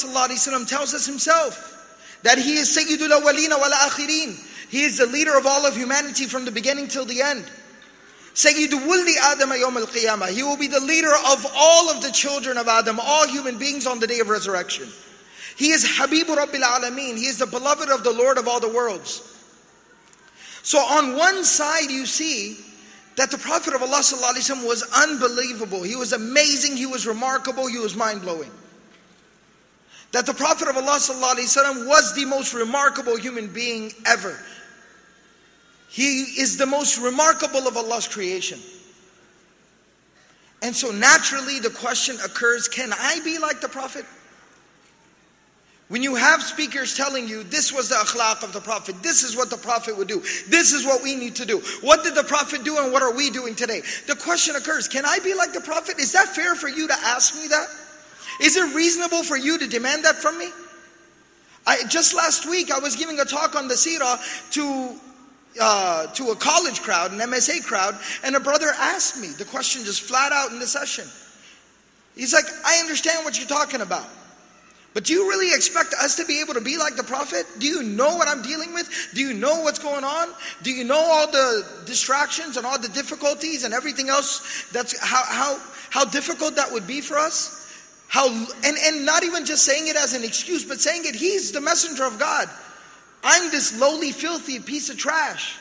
[0.67, 4.37] tells us himself that he is Sayyidul Awwalina wal Akhirin.
[4.71, 7.45] He is the leader of all of humanity from the beginning till the end.
[8.37, 10.29] Sayyidu Wuldi Adam Yawm al Qiyamah.
[10.29, 13.87] He will be the leader of all of the children of Adam, all human beings
[13.87, 14.87] on the day of resurrection.
[15.57, 17.17] He is Habibu Rabbil Alameen.
[17.17, 19.23] He is the beloved of the Lord of all the worlds.
[20.63, 22.59] So on one side you see
[23.17, 25.83] that the Prophet of Allah was unbelievable.
[25.83, 28.51] He was amazing, he was remarkable, he was mind-blowing.
[30.13, 34.39] That the Prophet of Allah was the most remarkable human being ever.
[35.89, 38.61] He is the most remarkable of Allah's creation.
[40.63, 44.05] And so naturally the question occurs, can I be like the Prophet?
[45.89, 49.37] When you have speakers telling you this was the akhlaq of the Prophet, this is
[49.37, 50.19] what the Prophet would do,
[50.49, 51.63] this is what we need to do.
[51.81, 53.83] What did the Prophet do and what are we doing today?
[54.09, 56.01] The question occurs can I be like the Prophet?
[56.01, 57.69] Is that fair for you to ask me that?
[58.41, 60.49] Is it reasonable for you to demand that from me?
[61.67, 64.19] I, just last week, I was giving a talk on the seerah
[64.53, 65.01] to
[65.61, 69.85] uh, to a college crowd, an MSA crowd, and a brother asked me the question
[69.85, 71.07] just flat out in the session.
[72.15, 74.09] He's like, I understand what you're talking about.
[74.97, 77.45] But do you really expect us to be able to be like the prophet?
[77.59, 79.11] Do you know what I'm dealing with?
[79.13, 80.29] Do you know what's going on?
[80.63, 85.23] Do you know all the distractions and all the difficulties and everything else that's how
[85.27, 85.61] how
[85.91, 87.63] how difficult that would be for us?
[88.09, 91.53] How and, and not even just saying it as an excuse, but saying it, he's
[91.53, 92.49] the messenger of God.
[93.24, 95.58] I'm this lowly, filthy piece of trash.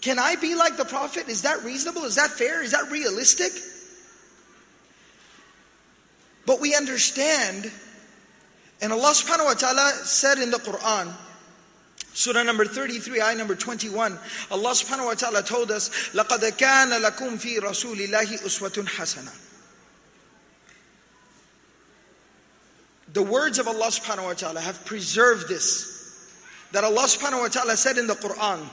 [0.00, 1.28] Can I be like the prophet?
[1.28, 2.04] Is that reasonable?
[2.04, 2.62] Is that fair?
[2.62, 3.52] Is that realistic?
[6.46, 7.70] But we understand
[8.80, 11.12] and Allah subhanahu wa ta'ala said in the Quran,
[12.12, 14.18] Surah number 33, ayah number 21,
[14.50, 19.42] Allah subhanahu wa ta'ala told us, لَقَدْ كَانَ لَكُمْ فِي رَسُولِ اللَّهِ أُسْوَةٌ حَسَنَةٌ
[23.12, 25.99] The words of Allah subhanahu wa ta'ala have preserved this.
[26.71, 28.65] that Allah subhanahu wa ta'ala said in the Quran,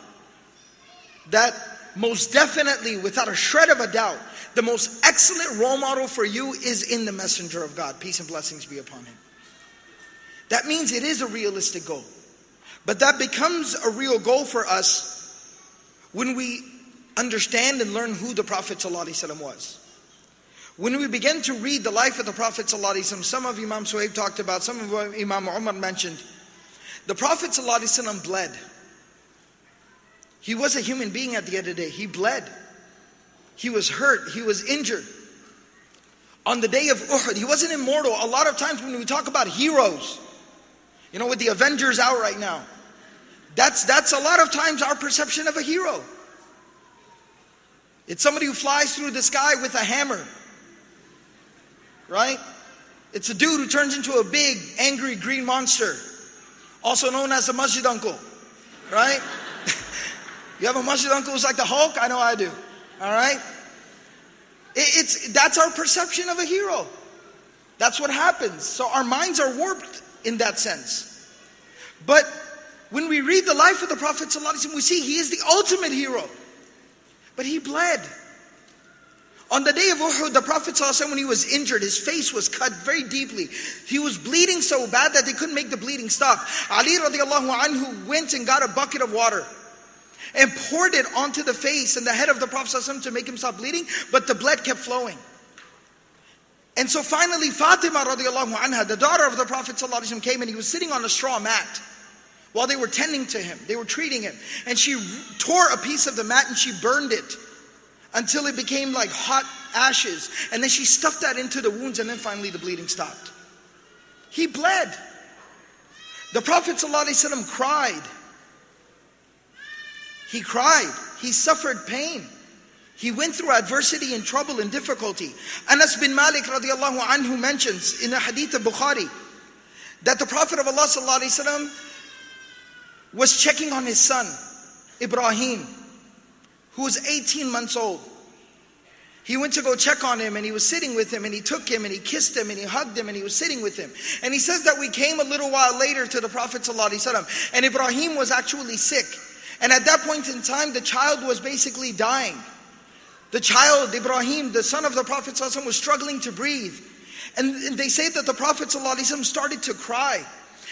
[1.30, 1.54] that
[1.96, 4.18] most definitely, without a shred of a doubt,
[4.54, 7.98] the most excellent role model for you is in the messenger of God.
[8.00, 9.14] Peace and blessings be upon him.
[10.48, 12.04] That means it is a realistic goal.
[12.86, 15.18] But that becomes a real goal for us
[16.12, 16.62] when we
[17.16, 19.78] understand and learn who the Prophet was.
[20.76, 24.38] When we begin to read the life of the Prophet some of Imam Suhaib talked
[24.38, 26.22] about, some of Imam Umar mentioned,
[27.08, 28.50] the Prophet ﷺ bled.
[30.42, 31.88] He was a human being at the end of the day.
[31.88, 32.44] He bled.
[33.56, 34.28] He was hurt.
[34.34, 35.04] He was injured.
[36.44, 38.12] On the day of Uhud, he wasn't immortal.
[38.12, 40.20] A lot of times when we talk about heroes,
[41.10, 42.62] you know, with the Avengers out right now.
[43.56, 46.02] That's, that's a lot of times our perception of a hero.
[48.06, 50.22] It's somebody who flies through the sky with a hammer,
[52.06, 52.38] right?
[53.14, 55.96] It's a dude who turns into a big, angry green monster,
[56.82, 58.16] also known as the masjid uncle,
[58.92, 59.20] right?
[60.60, 61.96] you have a masjid uncle who's like the Hulk?
[62.00, 62.50] I know I do,
[63.00, 63.38] all right?
[64.78, 66.86] it's, that's our perception of a hero.
[67.78, 68.64] That's what happens.
[68.64, 71.28] So our minds are warped in that sense.
[72.06, 72.24] But
[72.90, 74.34] when we read the life of the Prophet
[74.74, 76.24] we see he is the ultimate hero.
[77.36, 78.00] But he bled.
[79.53, 82.49] On the day of Uhud, the Prophet ﷺ, when he was injured, his face was
[82.49, 83.49] cut very deeply.
[83.85, 86.39] He was bleeding so bad that they couldn't make the bleeding stop.
[86.71, 89.45] Ali radiallahu anhu went and got a bucket of water
[90.35, 93.29] and poured it onto the face and the head of the Prophet ﷺ to make
[93.29, 95.17] him stop bleeding, but the blood kept flowing.
[96.75, 100.55] And so finally, Fatima radiallahu anha, the daughter of the Prophet ﷺ, came and he
[100.55, 101.79] was sitting on a straw mat
[102.53, 103.59] while they were tending to him.
[103.67, 104.33] They were treating him.
[104.65, 104.99] And she
[105.37, 107.37] tore a piece of the mat and she burned it
[108.14, 109.44] until it became like hot
[109.74, 110.30] ashes.
[110.52, 113.32] And then she stuffed that into the wounds and then finally the bleeding stopped.
[114.30, 114.94] He bled.
[116.32, 118.02] The Prophet ﷺ cried.
[120.30, 120.92] He cried.
[121.20, 122.26] He suffered pain.
[122.96, 125.32] He went through adversity and trouble and difficulty.
[125.70, 129.08] Anas bin Malik radiallahu anhu mentions in the hadith of Bukhari
[130.02, 131.70] that the Prophet of Allah sallallahu
[133.14, 134.26] was checking on his son,
[135.00, 135.66] Ibrahim,
[136.77, 138.01] who was 18 months old.
[139.23, 141.39] He went to go check on him and he was sitting with him and he
[141.39, 143.77] took him and he kissed him and he hugged him and he was sitting with
[143.77, 143.89] him.
[144.21, 147.65] And he says that we came a little while later to the Prophet ﷺ and
[147.65, 149.05] Ibrahim was actually sick.
[149.61, 152.35] And at that point in time, the child was basically dying.
[153.31, 156.77] The child, Ibrahim, the son of the Prophet ﷺ, was struggling to breathe.
[157.37, 160.23] And they say that the Prophet ﷺ started to cry.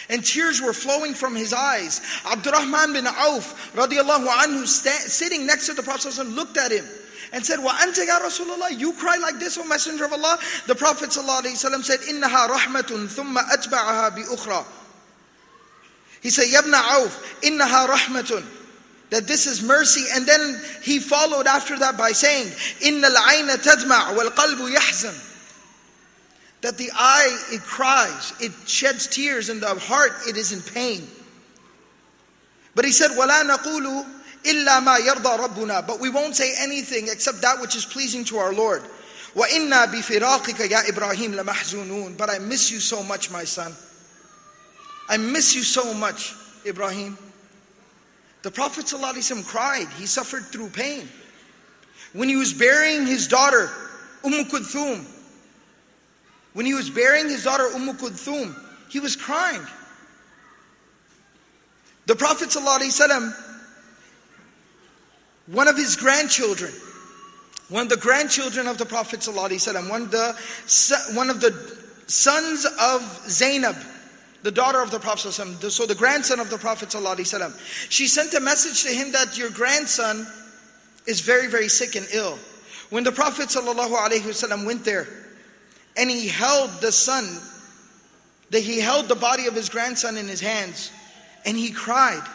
[0.09, 2.01] and tears were flowing from his eyes.
[2.25, 6.85] Abdurrahman bin Auf, radiallahu anhu, sta- sitting next to the Prophet looked at him
[7.33, 10.39] and said, Wa anta ya Rasulullah, you cry like this, O Messenger of Allah.
[10.65, 14.65] The Prophet ﷺ said, Innaha rahmatun thumma atba'aha bi ukhra.
[16.21, 18.45] He said, Yabna Auf, innaha rahmatun.
[19.09, 20.05] That this is mercy.
[20.13, 25.26] And then he followed after that by saying, Inna al-ayna tadma' wal-qalbu yahzan.
[26.62, 31.08] That the eye, it cries, it sheds tears, and the heart, it is in pain.
[32.74, 34.06] But he said, وَلَا نَقُولُ
[34.44, 38.38] إِلَّا مَا يَرْضَى رَبُّنَا But we won't say anything except that which is pleasing to
[38.38, 38.82] our Lord.
[39.34, 43.72] وَإِنَّا بِفِرَاقِكَ يَا إِبْرَاهِيمُ لَمَحْزُونُونَ But I miss you so much, my son.
[45.08, 46.34] I miss you so much,
[46.64, 47.18] Ibrahim.
[48.42, 49.88] The Prophet ﷺ cried.
[49.98, 51.08] He suffered through pain.
[52.12, 53.70] When he was burying his daughter,
[54.24, 55.06] Umm Kulthum,
[56.56, 58.54] when he was burying his daughter Umm Kulthum,
[58.90, 59.62] he was crying.
[62.06, 63.34] The Prophet ﷺ,
[65.46, 66.72] one of his grandchildren,
[67.68, 70.36] one of the grandchildren of the Prophet ﷺ, one of the,
[71.14, 71.52] one of the
[72.06, 73.76] sons of Zainab,
[74.42, 78.34] the daughter of the Prophet ﷺ, so the grandson of the Prophet ﷺ, she sent
[78.34, 80.26] a message to him that your grandson
[81.06, 82.38] is very, very sick and ill.
[82.90, 85.08] When the Prophet ﷺ went there
[85.97, 87.25] and he held the son,
[88.51, 90.91] that he held the body of his grandson in his hands,
[91.45, 92.25] and he cried.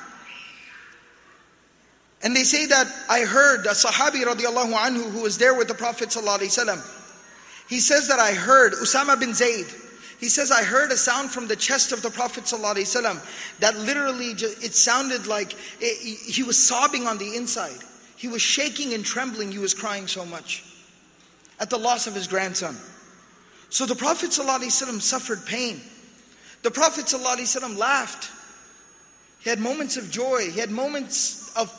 [2.23, 5.75] And they say that I heard a Sahabi radiallahu anhu who was there with the
[5.75, 9.67] Prophet sallallahu He says that I heard Usama bin Zaid.
[10.21, 14.35] He says I heard a sound from the chest of the Prophet sallallahu that literally
[14.35, 17.79] just, it sounded like it, he was sobbing on the inside.
[18.17, 19.51] He was shaking and trembling.
[19.51, 20.65] He was crying so much
[21.59, 22.77] at the loss of his grandson.
[23.72, 25.82] So the Prophet ﷺ suffered pain.
[26.64, 28.32] The Prophet ﷺ laughed.
[29.40, 30.50] He had moments of joy.
[30.52, 31.72] He had moments of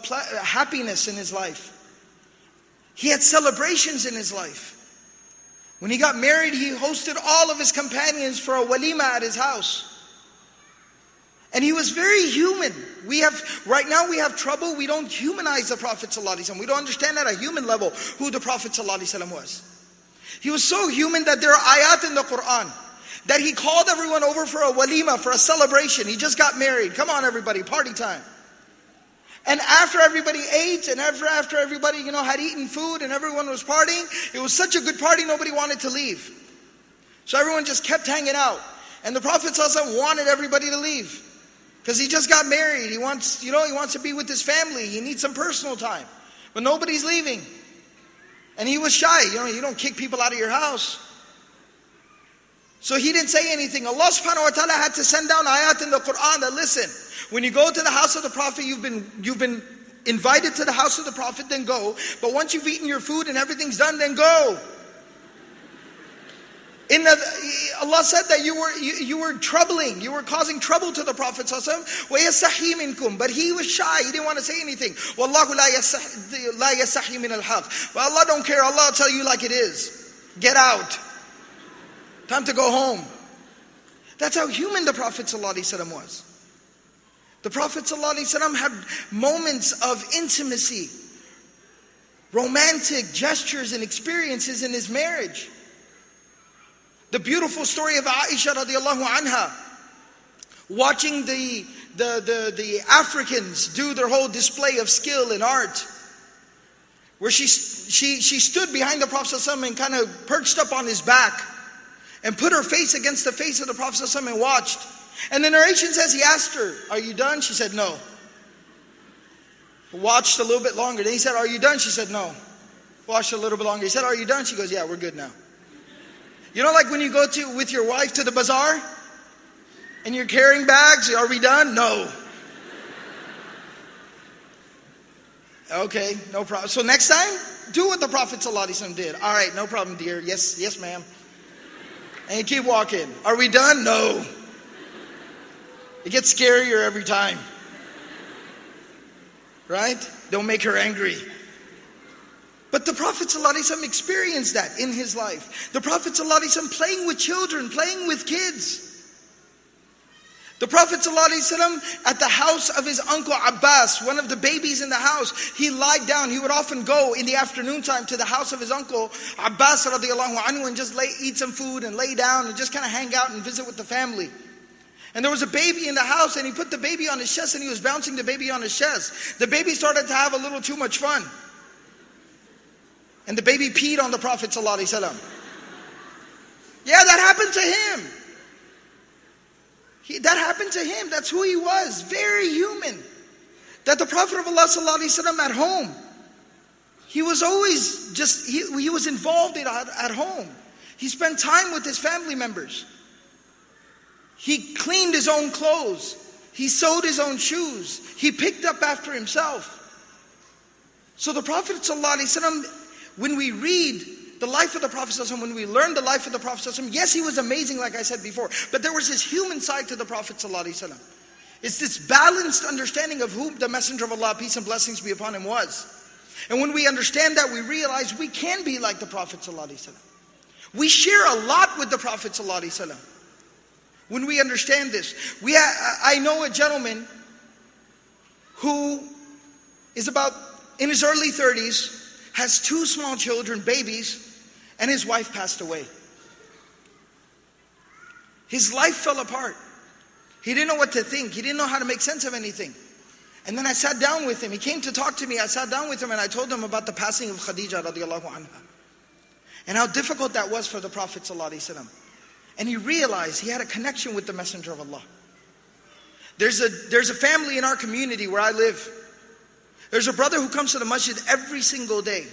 [0.43, 1.75] happiness in his life.
[2.95, 4.75] He had celebrations in his life.
[5.79, 9.37] When he got married, he hosted all of his companions for a walima at his
[9.37, 9.85] house.
[11.53, 12.75] And he was very human.
[13.07, 14.77] We have, right now we have trouble.
[14.77, 16.59] We don't humanize the Prophet ﷺ.
[16.59, 19.63] We don't understand at a human level who the Prophet ﷺ was.
[20.44, 22.70] He was so human that there are ayat in the Quran
[23.28, 26.06] that he called everyone over for a walima, for a celebration.
[26.06, 26.96] He just got married.
[26.96, 28.22] Come on, everybody, party time.
[29.48, 33.50] And after everybody ate and after, after everybody, you know, had eaten food and everyone
[33.50, 36.30] was partying, it was such a good party, nobody wanted to leave.
[37.24, 38.60] So everyone just kept hanging out.
[39.06, 41.22] And the Prophet wanted everybody to leave.
[41.82, 42.90] Because he just got married.
[42.90, 44.88] He wants, you know, he wants to be with his family.
[44.88, 46.06] He needs some personal time.
[46.54, 47.42] But nobody's leaving.
[48.58, 49.24] And he was shy.
[49.24, 51.00] You know, you don't kick people out of your house.
[52.80, 53.88] So he didn't say anything.
[53.88, 56.90] Allah subhanahu wa ta'ala had to send down ayat in the Quran that listen,
[57.30, 59.62] when you go to the house of the Prophet, you've been you've been
[60.06, 61.96] invited to the house of the Prophet, then go.
[62.22, 64.60] But once you've eaten your food and everything's done, then go.
[66.94, 67.08] In
[67.82, 71.14] Allah said that you were you, you, were troubling, you were causing trouble to the
[71.14, 71.50] Prophet
[73.18, 74.94] But he was shy, he didn't want to say anything.
[75.18, 77.42] Wallahu la yasahi min al
[77.94, 80.22] But Allah don't care, Allah will tell you like it is.
[80.40, 81.00] Get out.
[82.28, 83.02] Time to go home.
[84.20, 86.24] That's how human the Prophet ﷺ was.
[87.42, 88.72] The Prophet ﷺ had
[89.12, 90.90] moments of intimacy,
[92.32, 95.50] romantic gestures and experiences in his marriage.
[97.14, 99.52] The beautiful story of Aisha radiallahu anha,
[100.68, 101.64] watching the,
[101.96, 105.86] the, the, the Africans do their whole display of skill and art,
[107.20, 110.88] where she, she, she stood behind the Prophet ﷺ and kind of perched up on
[110.88, 111.40] his back
[112.24, 114.80] and put her face against the face of the Prophet ﷺ and watched.
[115.30, 117.42] And the narration says he asked her, Are you done?
[117.42, 117.96] She said, No.
[119.92, 121.04] Watched a little bit longer.
[121.04, 121.78] Then he said, Are you done?
[121.78, 122.34] She said, No.
[123.06, 123.84] Watched a little bit longer.
[123.84, 124.46] He said, Are you done?
[124.46, 125.30] She goes, Yeah, we're good now.
[126.54, 128.82] You know, like when you go to with your wife to the bazaar
[130.06, 131.74] and you're carrying bags, are we done?
[131.74, 132.12] No.
[135.72, 136.70] Okay, no problem.
[136.70, 139.16] So next time, do what the Prophet ﷺ did.
[139.16, 140.20] All right, no problem, dear.
[140.20, 141.04] Yes, yes, ma'am
[142.30, 143.08] and keep walking.
[143.26, 143.84] Are we done?
[143.84, 144.26] No.
[146.06, 147.38] It gets scarier every time.
[149.68, 150.10] Right?
[150.30, 151.16] Don't make her angry.
[152.73, 155.73] But the Prophet ﷺ experienced that in his life.
[155.73, 158.85] The Prophet ﷺ playing with children, playing with kids.
[160.59, 164.91] The Prophet ﷺ at the house of his uncle Abbas, one of the babies in
[164.91, 166.31] the house, he lied down.
[166.31, 169.87] He would often go in the afternoon time to the house of his uncle Abbas
[169.87, 172.91] radiallahu anhu and just lay, eat some food and lay down and just kind of
[172.91, 174.31] hang out and visit with the family.
[175.15, 177.33] And there was a baby in the house and he put the baby on his
[177.33, 179.39] chest and he was bouncing the baby on his chest.
[179.39, 181.25] The baby started to have a little too much fun.
[183.27, 185.03] And the baby peed on the Prophet ﷺ.
[186.85, 188.13] Yeah, that happened to him.
[190.03, 191.11] He, that happened to him.
[191.11, 192.03] That's who he was.
[192.03, 192.99] Very human.
[193.85, 195.95] That the Prophet of Allah وسلم, at home,
[197.07, 200.49] he was always just, he, he was involved in, at, at home.
[200.97, 202.87] He spent time with his family members.
[204.39, 206.17] He cleaned his own clothes.
[206.53, 208.01] He sewed his own shoes.
[208.17, 209.75] He picked up after himself.
[211.17, 212.65] So the Prophet ﷺ,
[213.18, 214.02] when we read
[214.40, 217.22] the life of the Prophet when we learn the life of the Prophet yes, he
[217.22, 220.44] was amazing, like I said before, but there was this human side to the Prophet
[221.62, 225.34] It's this balanced understanding of who the Messenger of Allah, peace and blessings be upon
[225.34, 226.02] him, was.
[226.50, 229.48] And when we understand that, we realize we can be like the Prophet
[230.74, 232.38] We share a lot with the Prophet
[234.10, 235.42] when we understand this.
[235.42, 237.08] We I know a gentleman
[238.56, 239.08] who
[239.96, 240.34] is about
[240.80, 242.03] in his early 30s,
[242.34, 244.30] has two small children, babies,
[244.80, 245.86] and his wife passed away.
[248.48, 249.56] His life fell apart.
[250.44, 251.32] He didn't know what to think.
[251.32, 252.74] He didn't know how to make sense of anything.
[253.46, 254.52] And then I sat down with him.
[254.52, 255.40] He came to talk to me.
[255.40, 258.22] I sat down with him and I told him about the passing of Khadija radiallahu
[258.22, 258.62] anha.
[259.68, 261.30] And how difficult that was for the Prophet.
[262.58, 265.02] And he realized he had a connection with the Messenger of Allah.
[266.38, 269.03] There's a, there's a family in our community where I live.
[269.94, 272.26] There's a brother who comes to the masjid every single day,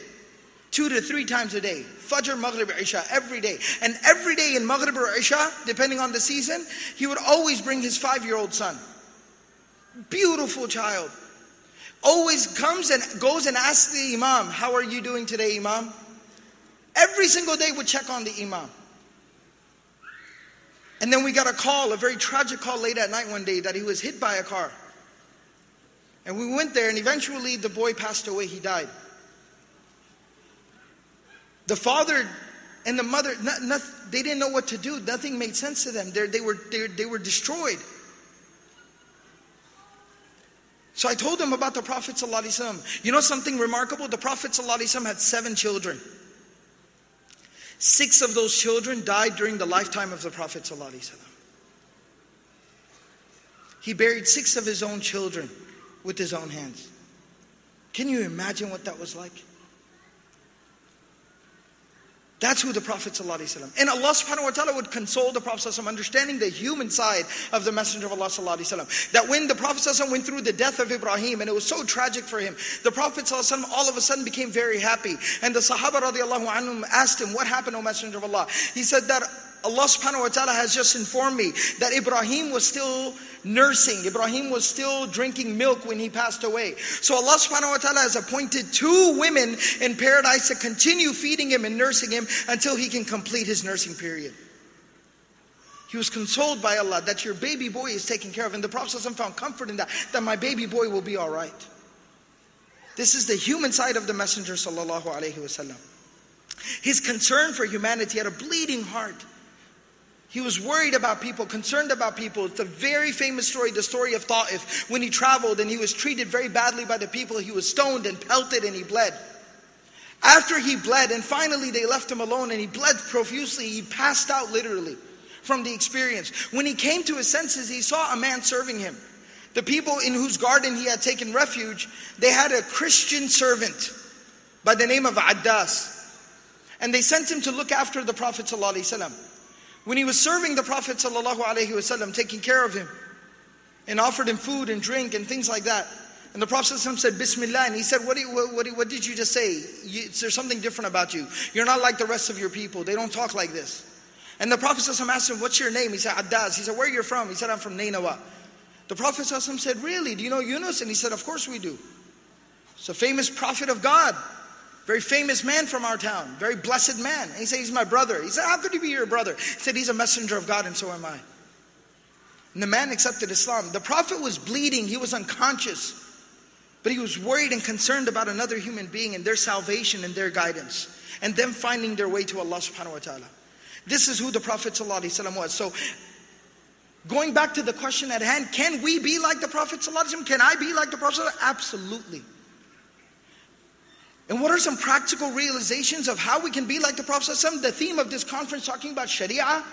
[0.71, 3.59] two to three times a day, Fajr, Maghrib, Isha, every day.
[3.83, 6.65] And every day in Maghrib or Isha, depending on the season,
[6.97, 8.79] he would always bring his five year old son.
[10.09, 11.11] Beautiful child.
[12.03, 15.93] Always comes and goes and asks the Imam, How are you doing today, Imam?
[16.97, 18.71] Every single day would check on the Imam.
[21.03, 23.61] And then we got a call, a very tragic call late at night one day
[23.61, 24.73] that he was hit by a car.
[26.26, 28.48] And we went there, and eventually the boy passed away.
[28.48, 28.90] He died.
[31.68, 32.28] The father
[32.86, 35.00] and the mother, not, not, they didn't know what to do.
[35.02, 36.12] Nothing made sense to them.
[36.12, 37.78] They're, they, were, they, they were destroyed.
[40.94, 42.16] So I told them about the Prophet.
[42.16, 43.04] ﷺ.
[43.04, 44.08] You know something remarkable?
[44.08, 46.00] The Prophet ﷺ had seven children.
[47.80, 50.64] Six of those children died during the lifetime of the Prophet.
[50.64, 51.16] ﷺ.
[53.82, 55.50] He buried six of his own children
[56.04, 56.90] with his own hands.
[57.94, 59.32] Can you imagine what that was like?
[62.42, 63.80] That's who the Prophet ﷺ.
[63.80, 67.24] And Allah subhanahu wa ta'ala would console the Prophet ﷺ, understanding the human side
[67.54, 69.12] of the Messenger of Allah ﷺ.
[69.14, 71.84] That when the Prophet ﷺ went through the death of Ibrahim, and it was so
[71.86, 75.16] tragic for him, the Prophet ﷺ all of a sudden became very happy.
[75.42, 78.48] And the Sahaba radiallahu anhum asked him, What happened, O Messenger of Allah?
[78.74, 79.24] He said that
[79.65, 83.15] Allah subhanahu wa ta'ala has just informed me that Ibrahim was still
[83.45, 84.05] nursing.
[84.07, 86.77] Ibrahim was still drinking milk when he passed away.
[86.77, 91.65] So Allah subhanahu wa ta'ala has appointed two women in paradise to continue feeding him
[91.65, 94.33] and nursing him until he can complete his nursing period.
[95.91, 98.55] He was consoled by Allah that your baby boy is taken care of.
[98.55, 101.67] And the Prophet found comfort in that, that my baby boy will be all right.
[102.97, 105.75] This is the human side of the Messenger sallallahu.
[106.83, 109.25] His concern for humanity had a bleeding heart.
[110.31, 112.47] He was worried about people, concerned about people.
[112.47, 115.93] It's a very famous story, the story of Ta'if, when he traveled and he was
[115.93, 117.39] treated very badly by the people.
[117.39, 119.13] He was stoned and pelted and he bled.
[120.23, 124.31] After he bled, and finally they left him alone and he bled profusely, he passed
[124.31, 124.97] out literally
[125.43, 126.53] from the experience.
[126.53, 128.97] When he came to his senses, he saw a man serving him.
[129.55, 131.89] The people in whose garden he had taken refuge,
[132.21, 133.91] they had a Christian servant
[134.63, 135.97] by the name of Addas.
[136.81, 139.30] And they sent him to look after the Prophet ﷺ.
[139.85, 142.89] When he was serving the Prophet ﷺ, taking care of him,
[143.89, 145.87] and offered him food and drink and things like that.
[146.33, 147.67] And the Prophet ﷺ said, Bismillah.
[147.67, 148.17] And he said, what,
[148.53, 149.63] what, what did you just say?
[149.85, 151.27] You, there's something different about you.
[151.55, 152.85] You're not like the rest of your people.
[152.85, 153.87] They don't talk like this.
[154.39, 155.91] And the Prophet ﷺ asked him, What's your name?
[155.91, 156.57] He said, Addas.
[156.57, 157.29] He said, Where are you from?
[157.29, 158.17] He said, I'm from Nainawa.
[158.89, 160.15] The Prophet ﷺ said, Really?
[160.15, 160.83] Do you know Yunus?
[160.83, 161.77] And he said, Of course we do.
[162.77, 164.15] It's a famous prophet of God.
[164.91, 167.29] Very famous man from our town, very blessed man.
[167.29, 168.21] And he said, He's my brother.
[168.21, 169.37] He said, How could he be your brother?
[169.37, 171.17] He said, He's a messenger of God, and so am I.
[172.55, 173.71] And the man accepted Islam.
[173.71, 175.95] The Prophet was bleeding, he was unconscious,
[176.83, 180.29] but he was worried and concerned about another human being and their salvation and their
[180.29, 180.89] guidance,
[181.23, 183.29] and them finding their way to Allah subhanahu wa ta'ala.
[183.87, 185.55] This is who the Prophet was.
[185.55, 185.73] So,
[187.07, 189.87] going back to the question at hand, can we be like the Prophet?
[190.27, 191.27] Can I be like the Prophet?
[191.41, 192.23] Absolutely.
[194.31, 197.37] And what are some practical realizations of how we can be like the Prophet?
[197.61, 199.65] The theme of this conference talking about Sharia.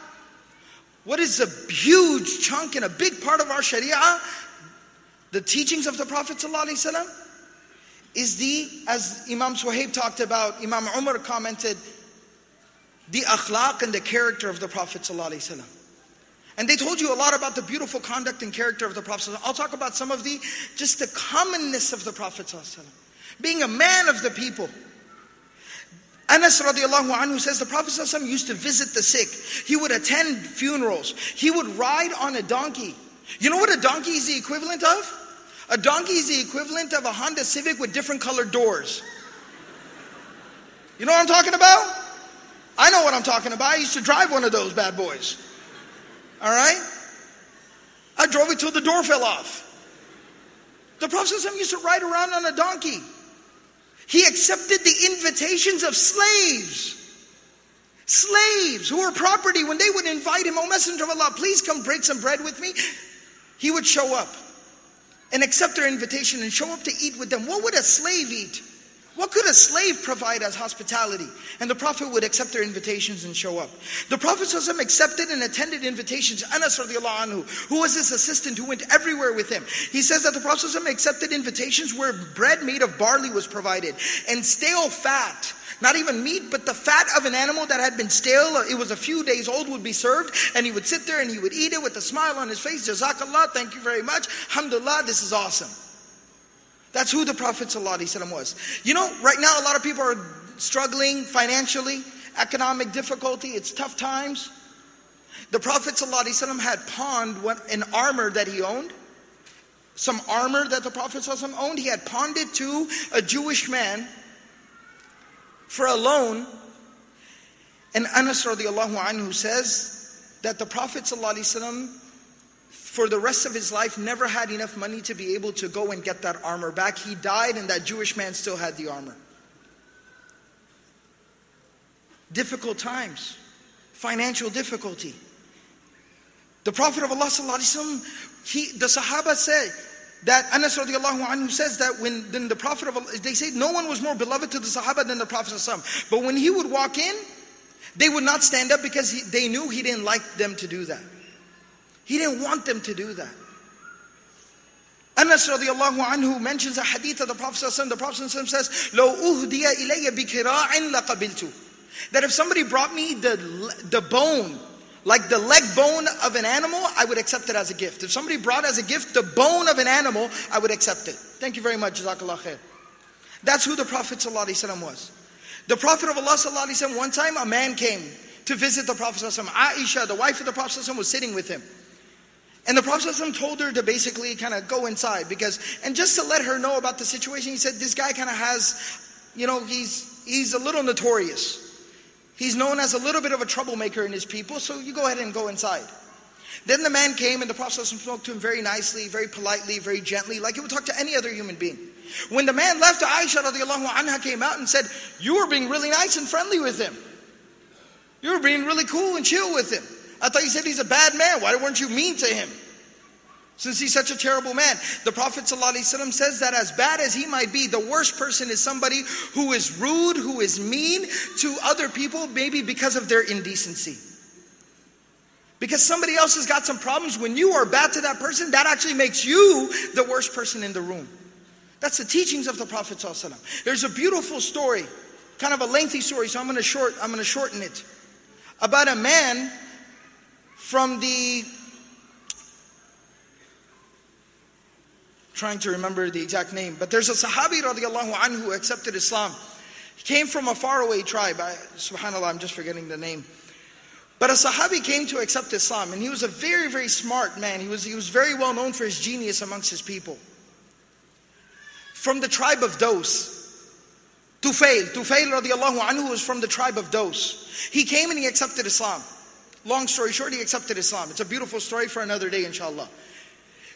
[1.04, 4.20] What is a huge chunk and a big part of our Sharia?
[5.32, 6.44] The teachings of the Prophet
[8.16, 11.78] is the, as Imam Suhaib talked about, Imam Umar commented,
[13.12, 15.08] the akhlaq and the character of the Prophet
[16.60, 19.38] and they told you a lot about the beautiful conduct and character of the Prophet.
[19.44, 20.40] I'll talk about some of the,
[20.76, 22.52] just the commonness of the Prophet
[23.42, 24.70] being a man of the people.
[26.30, 29.30] Anas radiallahu anhu says the Prophet used to visit the sick.
[29.66, 31.12] He would attend funerals.
[31.12, 32.96] He would ride on a donkey.
[33.40, 35.24] You know what a donkey is the equivalent of?
[35.70, 39.02] A donkey is the equivalent of a Honda Civic with different colored doors.
[41.00, 41.94] You know what I'm talking about?
[42.78, 43.74] I know what I'm talking about.
[43.74, 45.38] I used to drive one of those bad boys.
[46.42, 46.82] All right?
[48.18, 49.64] I drove it till the door fell off.
[51.00, 53.02] The Prophet used to ride around on a donkey.
[54.08, 56.96] He accepted the invitations of slaves.
[58.06, 61.84] Slaves who were property, when they would invite him, Oh Messenger of Allah, please come
[61.84, 62.74] break some bread with me,
[63.58, 64.34] he would show up
[65.34, 67.46] and accept their invitation and show up to eat with them.
[67.46, 68.64] What would a slave eat?
[69.18, 71.28] What could a slave provide as hospitality?
[71.60, 73.72] And the Prophet would accept their invitations and show up.
[74.10, 76.44] The Prophet accepted and attended invitations.
[76.54, 79.66] Anas anhu, who was his assistant, who went everywhere with him.
[79.92, 83.96] He says that the Prophet accepted invitations where bread made of barley was provided
[84.30, 85.52] and stale fat.
[85.82, 88.92] Not even meat, but the fat of an animal that had been stale, it was
[88.92, 91.54] a few days old, would be served, and he would sit there and he would
[91.54, 92.88] eat it with a smile on his face.
[92.88, 94.28] Jazakallah, thank you very much.
[94.50, 95.70] Alhamdulillah, this is awesome.
[96.97, 98.55] That's who the Prophet ﷺ was.
[98.85, 100.19] You know, right now a lot of people are
[100.59, 102.03] struggling financially,
[102.39, 104.51] economic difficulty, it's tough times.
[105.51, 107.37] The Prophet ﷺ had pawned
[107.71, 108.93] an armor that he owned.
[109.95, 114.07] Some armor that the Prophet ﷺ owned, he had pawned it to a Jewish man
[115.69, 116.47] for a loan.
[117.95, 121.99] And Anas radiallahu anhu says that the Prophet ﷺ
[122.70, 125.92] for the rest of his life never had enough money to be able to go
[125.92, 126.98] and get that armor back.
[126.98, 129.16] He died and that Jewish man still had the armor.
[132.32, 133.38] Difficult times,
[133.94, 135.14] financial difficulty.
[136.66, 137.30] The Prophet of Allah
[138.46, 139.70] he, the Sahaba say
[140.24, 143.72] that Anas radiallahu anhu says that when then the Prophet of Allah, they say no
[143.72, 145.54] one was more beloved to the Sahaba than the Prophet
[146.10, 147.16] But when he would walk in,
[147.96, 150.86] they would not stand up because he, they knew he didn't like them to do
[150.86, 151.02] that.
[152.07, 153.33] He didn't want them to do that.
[155.17, 160.11] Anas radiallahu anhu mentions a hadith of the Prophet the Prophet says, لو أهدي إلي
[160.11, 161.53] بكراع لقبلت.
[162.13, 163.37] That if somebody brought me the,
[163.91, 164.59] the bone,
[165.05, 168.03] like the leg bone of an animal, I would accept it as a gift.
[168.03, 171.15] If somebody brought as a gift the bone of an animal, I would accept it.
[171.15, 172.59] Thank you very much, Jazakallah khair.
[173.45, 175.11] That's who the Prophet was.
[175.69, 178.03] The Prophet of Allah one time a man came
[178.47, 181.63] to visit the Prophet Aisha, the wife of the Prophet was sitting with him.
[182.68, 186.28] And the Prophet told her to basically kind of go inside because, and just to
[186.28, 189.64] let her know about the situation, he said, this guy kind of has, you know,
[189.64, 191.64] he's, he's a little notorious.
[192.36, 195.06] He's known as a little bit of a troublemaker in his people, so you go
[195.06, 195.86] ahead and go inside.
[196.66, 200.02] Then the man came and the Prophet spoke to him very nicely, very politely, very
[200.02, 201.78] gently, like he would talk to any other human being.
[202.30, 204.86] When the man left, Aisha radiallahu anha came out and said,
[205.20, 206.96] You were being really nice and friendly with him.
[208.22, 209.84] You were being really cool and chill with him.
[210.22, 211.42] I thought you said he's a bad man.
[211.42, 212.50] Why weren't you mean to him?
[213.58, 214.76] Since he's such a terrible man.
[215.04, 218.62] The Prophet ﷺ says that as bad as he might be, the worst person is
[218.62, 219.02] somebody
[219.34, 221.08] who is rude, who is mean
[221.40, 223.98] to other people, maybe because of their indecency.
[225.60, 227.18] Because somebody else has got some problems.
[227.18, 230.72] When you are bad to that person, that actually makes you the worst person in
[230.72, 231.08] the room.
[231.80, 233.00] That's the teachings of the Prophet.
[233.00, 233.64] ﷺ.
[233.64, 234.86] There's a beautiful story,
[235.40, 237.84] kind of a lengthy story, so I'm gonna short, I'm gonna shorten it.
[238.62, 239.52] About a man
[240.68, 241.46] from the
[245.34, 249.32] trying to remember the exact name, but there's a Sahabi radiallahu anhu who accepted Islam.
[249.96, 251.38] He came from a faraway tribe.
[251.40, 253.24] I, subhanAllah, I'm just forgetting the name.
[254.20, 257.62] But a Sahabi came to accept Islam, and he was a very, very smart man.
[257.62, 260.18] He was, he was very well known for his genius amongst his people.
[261.94, 263.38] From the tribe of Dos.
[264.42, 267.70] Tufail, Tufail radiallahu anhu was from the tribe of Dos.
[267.72, 269.02] He came and he accepted Islam.
[269.68, 271.10] Long story short, he accepted Islam.
[271.12, 272.88] It's a beautiful story for another day, inshallah.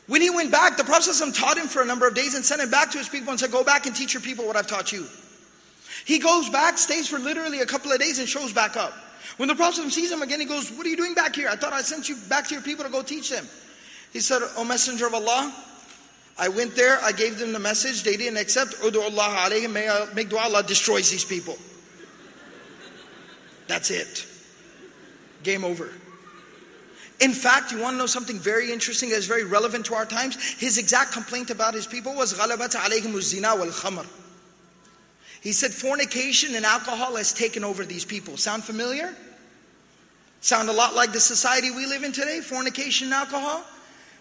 [0.08, 2.62] When he went back, the Prophet taught him for a number of days and sent
[2.62, 4.68] him back to his people and said, Go back and teach your people what I've
[4.68, 5.06] taught you.
[6.06, 8.94] He goes back, stays for literally a couple of days, and shows back up.
[9.38, 11.50] When the Prophet sees him again, he goes, What are you doing back here?
[11.50, 13.46] I thought I sent you back to your people to go teach them.
[14.14, 15.54] He said, O Messenger of Allah,
[16.38, 18.76] I went there, I gave them the message, they didn't accept.
[18.82, 21.58] Udu Allah alayhim, may, uh, make dua Allah destroys these people.
[23.68, 24.26] That's it.
[25.43, 25.91] Game over.
[27.21, 30.05] In fact, you want to know something very interesting that is very relevant to our
[30.05, 30.37] times?
[30.59, 34.07] His exact complaint about his people was غَلَبَتْ عَلَيْهِمُ الزِّنَا وَالْخَمْرِ
[35.41, 38.37] He said fornication and alcohol has taken over these people.
[38.37, 39.15] Sound familiar?
[40.43, 43.65] Sound a lot like the society we live in today, fornication and alcohol?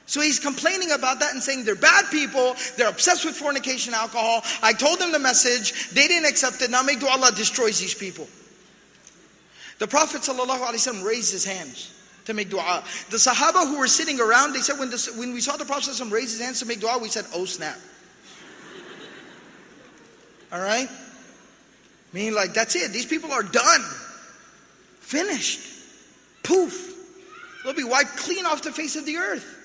[0.08, 4.02] So he's complaining about that and saying they're bad people, they're obsessed with fornication and
[4.02, 4.44] alcohol.
[4.62, 7.96] I told them the message, they didn't accept it, now make dua Allah destroys these
[7.96, 8.28] people.
[9.81, 11.93] The Prophet ﷺ raised his hands
[12.27, 12.85] to make dua.
[13.09, 16.13] The Sahaba who were sitting around, they said, when, when we saw the Prophet ﷺ
[16.13, 17.79] raise his hands to make dua, we said, oh snap.
[20.53, 20.89] All right?
[22.13, 22.93] Meaning, like, that's it.
[22.93, 23.81] These people are done.
[25.01, 25.61] Finished.
[26.43, 26.95] Poof.
[27.65, 29.57] They'll be wiped clean off the face of the earth.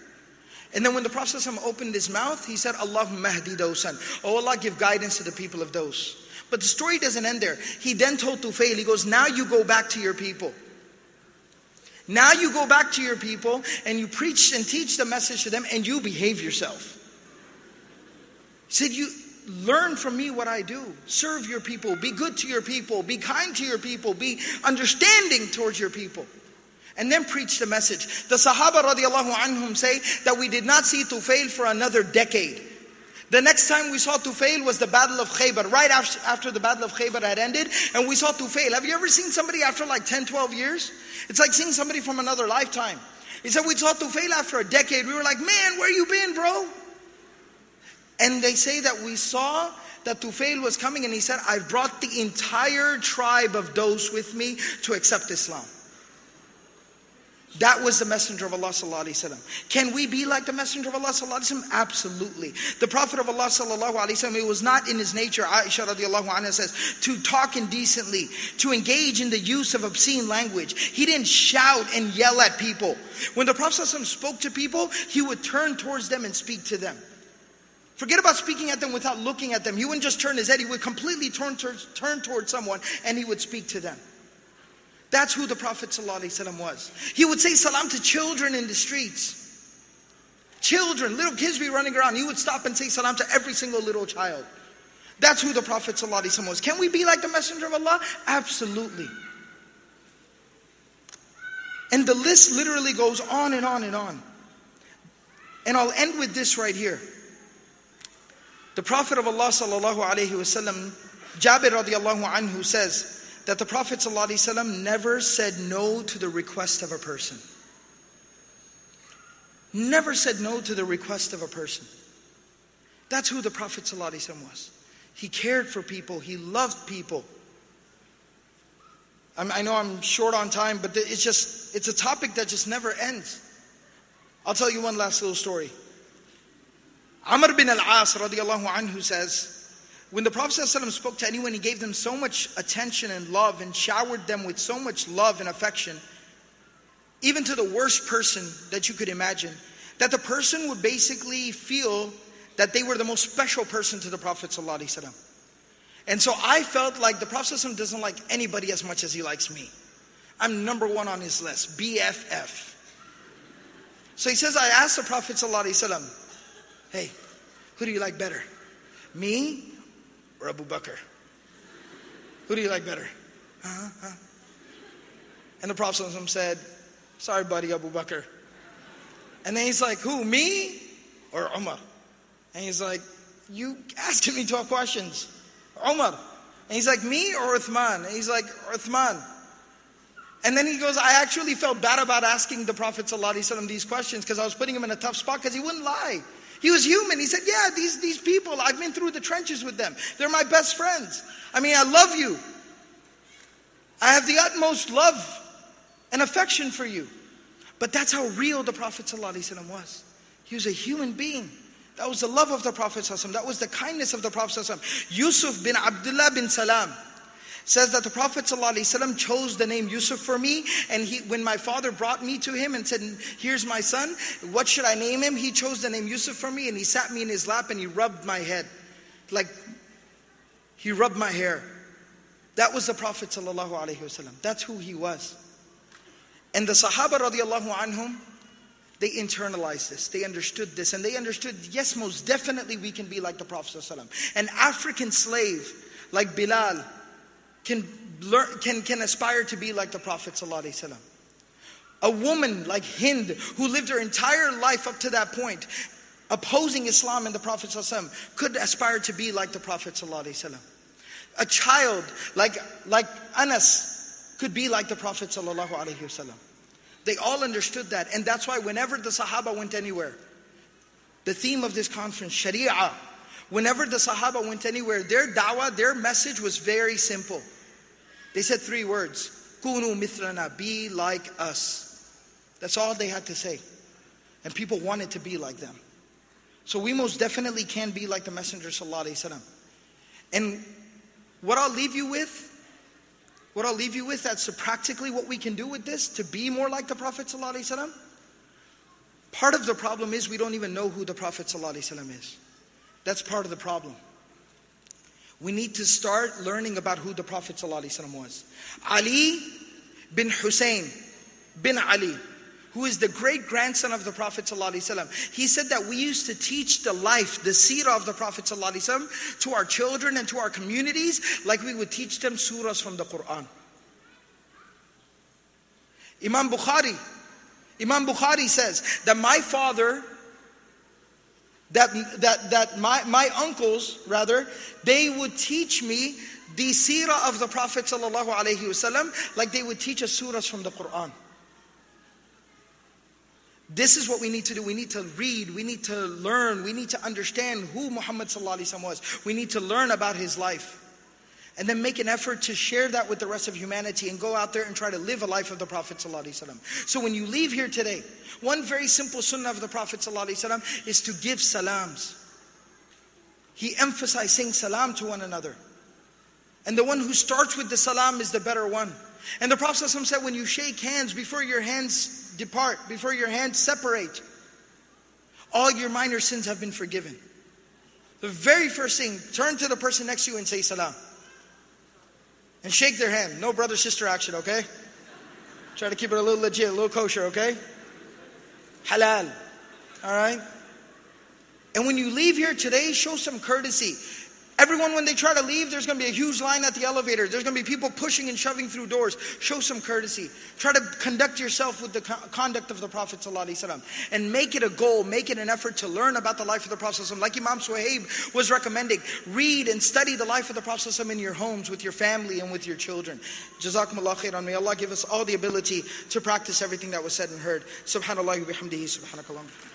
[0.73, 3.99] And then when the Prophet ﷺ opened his mouth, he said, Allahumma mahdi dosan.
[4.23, 6.24] Oh Allah, give guidance to the people of Dos.
[6.55, 7.57] But the story doesn't end there.
[7.81, 10.53] He then told Tufail, he goes, Now you go back to your people.
[12.07, 15.49] Now you go back to your people and you preach and teach the message to
[15.49, 16.93] them and you behave yourself.
[18.69, 19.09] He said, You
[19.65, 20.81] learn from me what I do.
[21.07, 25.47] Serve your people, be good to your people, be kind to your people, be understanding
[25.47, 26.25] towards your people.
[26.95, 28.29] And then preach the message.
[28.29, 32.61] The Sahaba radiallahu anhum say that we did not see Tufail for another decade.
[33.31, 36.59] The next time we saw Tufail was the Battle of Khaybar, right after, after the
[36.59, 38.73] Battle of Khaybar had ended, and we saw Tufail.
[38.73, 40.91] Have you ever seen somebody after like 10, 12 years?
[41.27, 42.99] It's like seeing somebody from another lifetime.
[43.41, 45.05] He said, We saw Tufail after a decade.
[45.05, 46.67] We were like, Man, where you been, bro?
[48.19, 49.71] And they say that we saw
[50.05, 54.33] that Tufail was coming and he said, I've brought the entire tribe of Dos with
[54.33, 55.65] me to accept Islam.
[57.59, 59.69] That was the messenger of Allah sallallahu.
[59.69, 61.63] Can we be like the messenger of Allah sallallahu?
[61.71, 62.53] Absolutely.
[62.79, 66.73] The prophet of Allah sallallahu it was not in his nature, Aisha radiallahu anha says,
[67.01, 70.77] to talk indecently, to engage in the use of obscene language.
[70.79, 72.97] He didn't shout and yell at people.
[73.35, 76.77] When the prophet ﷺ spoke to people, he would turn towards them and speak to
[76.77, 76.97] them.
[77.95, 79.77] Forget about speaking at them without looking at them.
[79.77, 83.17] He wouldn't just turn his head, he would completely turn, turn, turn towards someone and
[83.17, 83.97] he would speak to them.
[85.11, 86.91] That's who the Prophet ﷺ was.
[87.13, 89.43] He would say salam to children in the streets.
[90.61, 92.15] Children, little kids be running around.
[92.15, 94.43] He would stop and say salam to every single little child.
[95.19, 96.59] That's who the Prophet ﷺ was.
[96.59, 97.99] Can we be like the Messenger of Allah?
[98.27, 99.07] Absolutely.
[101.91, 104.21] And the list literally goes on and on and on.
[105.65, 106.99] And I'll end with this right here.
[108.75, 110.91] The Prophet of Allah sallallahu
[111.39, 113.14] Jabir radiallahu anhu says
[113.45, 117.37] that the Prophet wasallam never said no to the request of a person.
[119.73, 121.85] Never said no to the request of a person.
[123.09, 124.71] That's who the Prophet wasallam was.
[125.13, 126.19] He cared for people.
[126.19, 127.23] He loved people.
[129.37, 132.93] i know I'm short on time, but it's just, it's a topic that just never
[132.93, 133.41] ends.
[134.45, 135.71] I'll tell you one last little story.
[137.27, 139.54] Amr bin al-As radiallahu anhu says,
[140.10, 143.60] when the Prophet ﷺ spoke to anyone, he gave them so much attention and love
[143.60, 145.96] and showered them with so much love and affection,
[147.22, 149.52] even to the worst person that you could imagine,
[149.98, 152.12] that the person would basically feel
[152.56, 155.14] that they were the most special person to the Prophet ﷺ.
[156.08, 159.22] And so I felt like the Prophet ﷺ doesn't like anybody as much as he
[159.22, 159.70] likes me.
[160.40, 162.74] I'm number one on his list, BFF.
[164.16, 166.16] So he says, I asked the Prophet ﷺ,
[166.90, 167.10] Hey,
[167.76, 168.42] who do you like better?
[169.14, 169.70] Me
[170.45, 170.97] or Abu Bakr?
[172.47, 173.07] Who do you like better?
[173.63, 174.11] Uh-huh.
[175.61, 176.59] And the Prophet said,
[177.17, 178.23] Sorry, buddy, Abu Bakr.
[179.45, 180.79] And then he's like, Who, me
[181.31, 181.79] or Umar?
[182.53, 183.01] And he's like,
[183.51, 185.31] You asking me 12 questions.
[185.89, 186.11] Umar.
[186.69, 188.05] And he's like, Me or Uthman?
[188.05, 189.23] And he's like, Uthman.
[190.43, 193.11] And then he goes, I actually felt bad about asking the Prophet
[193.67, 196.21] these questions because I was putting him in a tough spot because he wouldn't lie.
[196.64, 197.18] He was human.
[197.18, 199.96] He said, Yeah, these, these people, I've been through the trenches with them.
[200.18, 201.22] They're my best friends.
[201.54, 202.38] I mean, I love you.
[204.02, 205.16] I have the utmost love
[206.12, 207.06] and affection for you.
[207.78, 210.04] But that's how real the Prophet ﷺ was.
[210.44, 211.50] He was a human being.
[211.96, 213.04] That was the love of the Prophet.
[213.04, 213.32] ﷺ.
[213.32, 214.60] That was the kindness of the Prophet.
[214.60, 215.16] ﷺ.
[215.16, 216.90] Yusuf bin Abdullah bin Salam
[217.64, 220.64] says that the Prophet ﷺ chose the name Yusuf for me.
[220.90, 223.00] And he, when my father brought me to him and said,
[223.38, 224.16] Here's my son,
[224.50, 225.36] what should I name him?
[225.36, 227.78] He chose the name Yusuf for me and he sat me in his lap and
[227.78, 228.66] he rubbed my head.
[229.30, 229.46] Like
[230.76, 231.62] he rubbed my hair.
[232.56, 234.42] That was the Prophet ﷺ.
[234.42, 235.36] That's who he was.
[236.54, 238.16] And the Sahaba radiallahu anhum,
[238.98, 243.20] they internalized this, they understood this, and they understood, yes, most definitely we can be
[243.20, 243.80] like the Prophet.
[243.80, 244.36] ﷺ.
[244.36, 245.72] An African slave
[246.12, 246.84] like Bilal,
[247.64, 247.86] can,
[248.22, 250.96] learn, can, can aspire to be like the Prophet ﷺ.
[252.02, 255.66] A woman like Hind, who lived her entire life up to that point,
[256.30, 260.56] opposing Islam and the Prophet ﷺ, could aspire to be like the Prophet ﷺ.
[261.38, 266.30] A child like, like Anas could be like the Prophet ﷺ.
[267.04, 268.08] They all understood that.
[268.14, 270.14] And that's why whenever the Sahaba went anywhere,
[271.24, 272.90] the theme of this conference, Sharia,
[273.50, 277.42] whenever the Sahaba went anywhere, their da'wah, their message was very simple.
[278.35, 282.19] They said three words Kunu mithlana, be like us.
[282.59, 283.59] That's all they had to say.
[284.43, 285.75] And people wanted to be like them.
[286.65, 288.69] So we most definitely can be like the Messenger.
[290.33, 290.63] And
[291.41, 292.51] what I'll leave you with,
[293.53, 296.49] what I'll leave you with, that's practically what we can do with this to be
[296.49, 297.33] more like the Prophet.
[299.31, 302.37] Part of the problem is we don't even know who the Prophet is.
[303.03, 303.95] That's part of the problem.
[305.40, 308.44] We need to start learning about who the Prophet ﷺ was.
[308.90, 309.40] Ali
[310.14, 310.90] bin Hussein
[311.62, 312.14] bin Ali,
[312.72, 315.34] who is the great grandson of the Prophet ﷺ.
[315.34, 319.40] He said that we used to teach the life, the seerah of the Prophet ﷺ
[319.40, 323.04] to our children and to our communities like we would teach them surahs from the
[323.04, 323.46] Quran.
[326.24, 326.96] Imam Bukhari,
[327.80, 330.02] Imam Bukhari says that my father
[331.71, 334.47] that, that, that my, my uncles, rather,
[334.83, 336.15] they would teach me
[336.55, 337.91] the seerah of the Prophet
[339.35, 341.11] like they would teach us surahs from the Quran.
[343.69, 344.61] This is what we need to do.
[344.61, 349.01] We need to read, we need to learn, we need to understand who Muhammad was.
[349.25, 350.84] We need to learn about his life
[351.58, 354.34] And then make an effort to share that with the rest of humanity and go
[354.34, 356.88] out there and try to live a life of the Prophet ﷺ.
[356.88, 358.02] So when you leave here today,
[358.40, 362.16] one very simple sunnah of the Prophet ﷺ is to give salams.
[363.54, 365.54] He emphasized saying salam to one another.
[366.64, 368.92] And the one who starts with the salam is the better one.
[369.42, 373.28] And the Prophet ﷺ said, when you shake hands, before your hands depart, before your
[373.28, 374.22] hands separate,
[375.52, 377.18] all your minor sins have been forgiven.
[378.22, 380.94] The very first thing, turn to the person next to you and say salam.
[382.65, 383.39] And shake their hand.
[383.39, 384.63] No brother sister action, okay?
[385.75, 387.55] Try to keep it a little legit, a little kosher, okay?
[388.87, 389.31] Halal.
[390.03, 390.39] All right?
[391.75, 393.93] And when you leave here today, show some courtesy.
[394.60, 396.84] Everyone, when they try to leave, there's going to be a huge line at the
[396.84, 397.26] elevator.
[397.26, 399.16] There's going to be people pushing and shoving through doors.
[399.40, 400.28] Show some courtesy.
[400.58, 403.80] Try to conduct yourself with the conduct of the Prophet ﷺ.
[404.12, 406.70] And make it a goal, make it an effort to learn about the life of
[406.70, 407.18] the Prophet ﷺ.
[407.18, 411.18] Like Imam Suhaib was recommending, read and study the life of the Prophet ﷺ in
[411.18, 413.18] your homes, with your family, and with your children.
[413.60, 414.44] Jazakumullah khairan.
[414.44, 417.64] May Allah give us all the ability to practice everything that was said and heard.
[417.86, 418.84] Subhanallah wa bihamdihi.
[418.84, 419.73] Subhanakallah.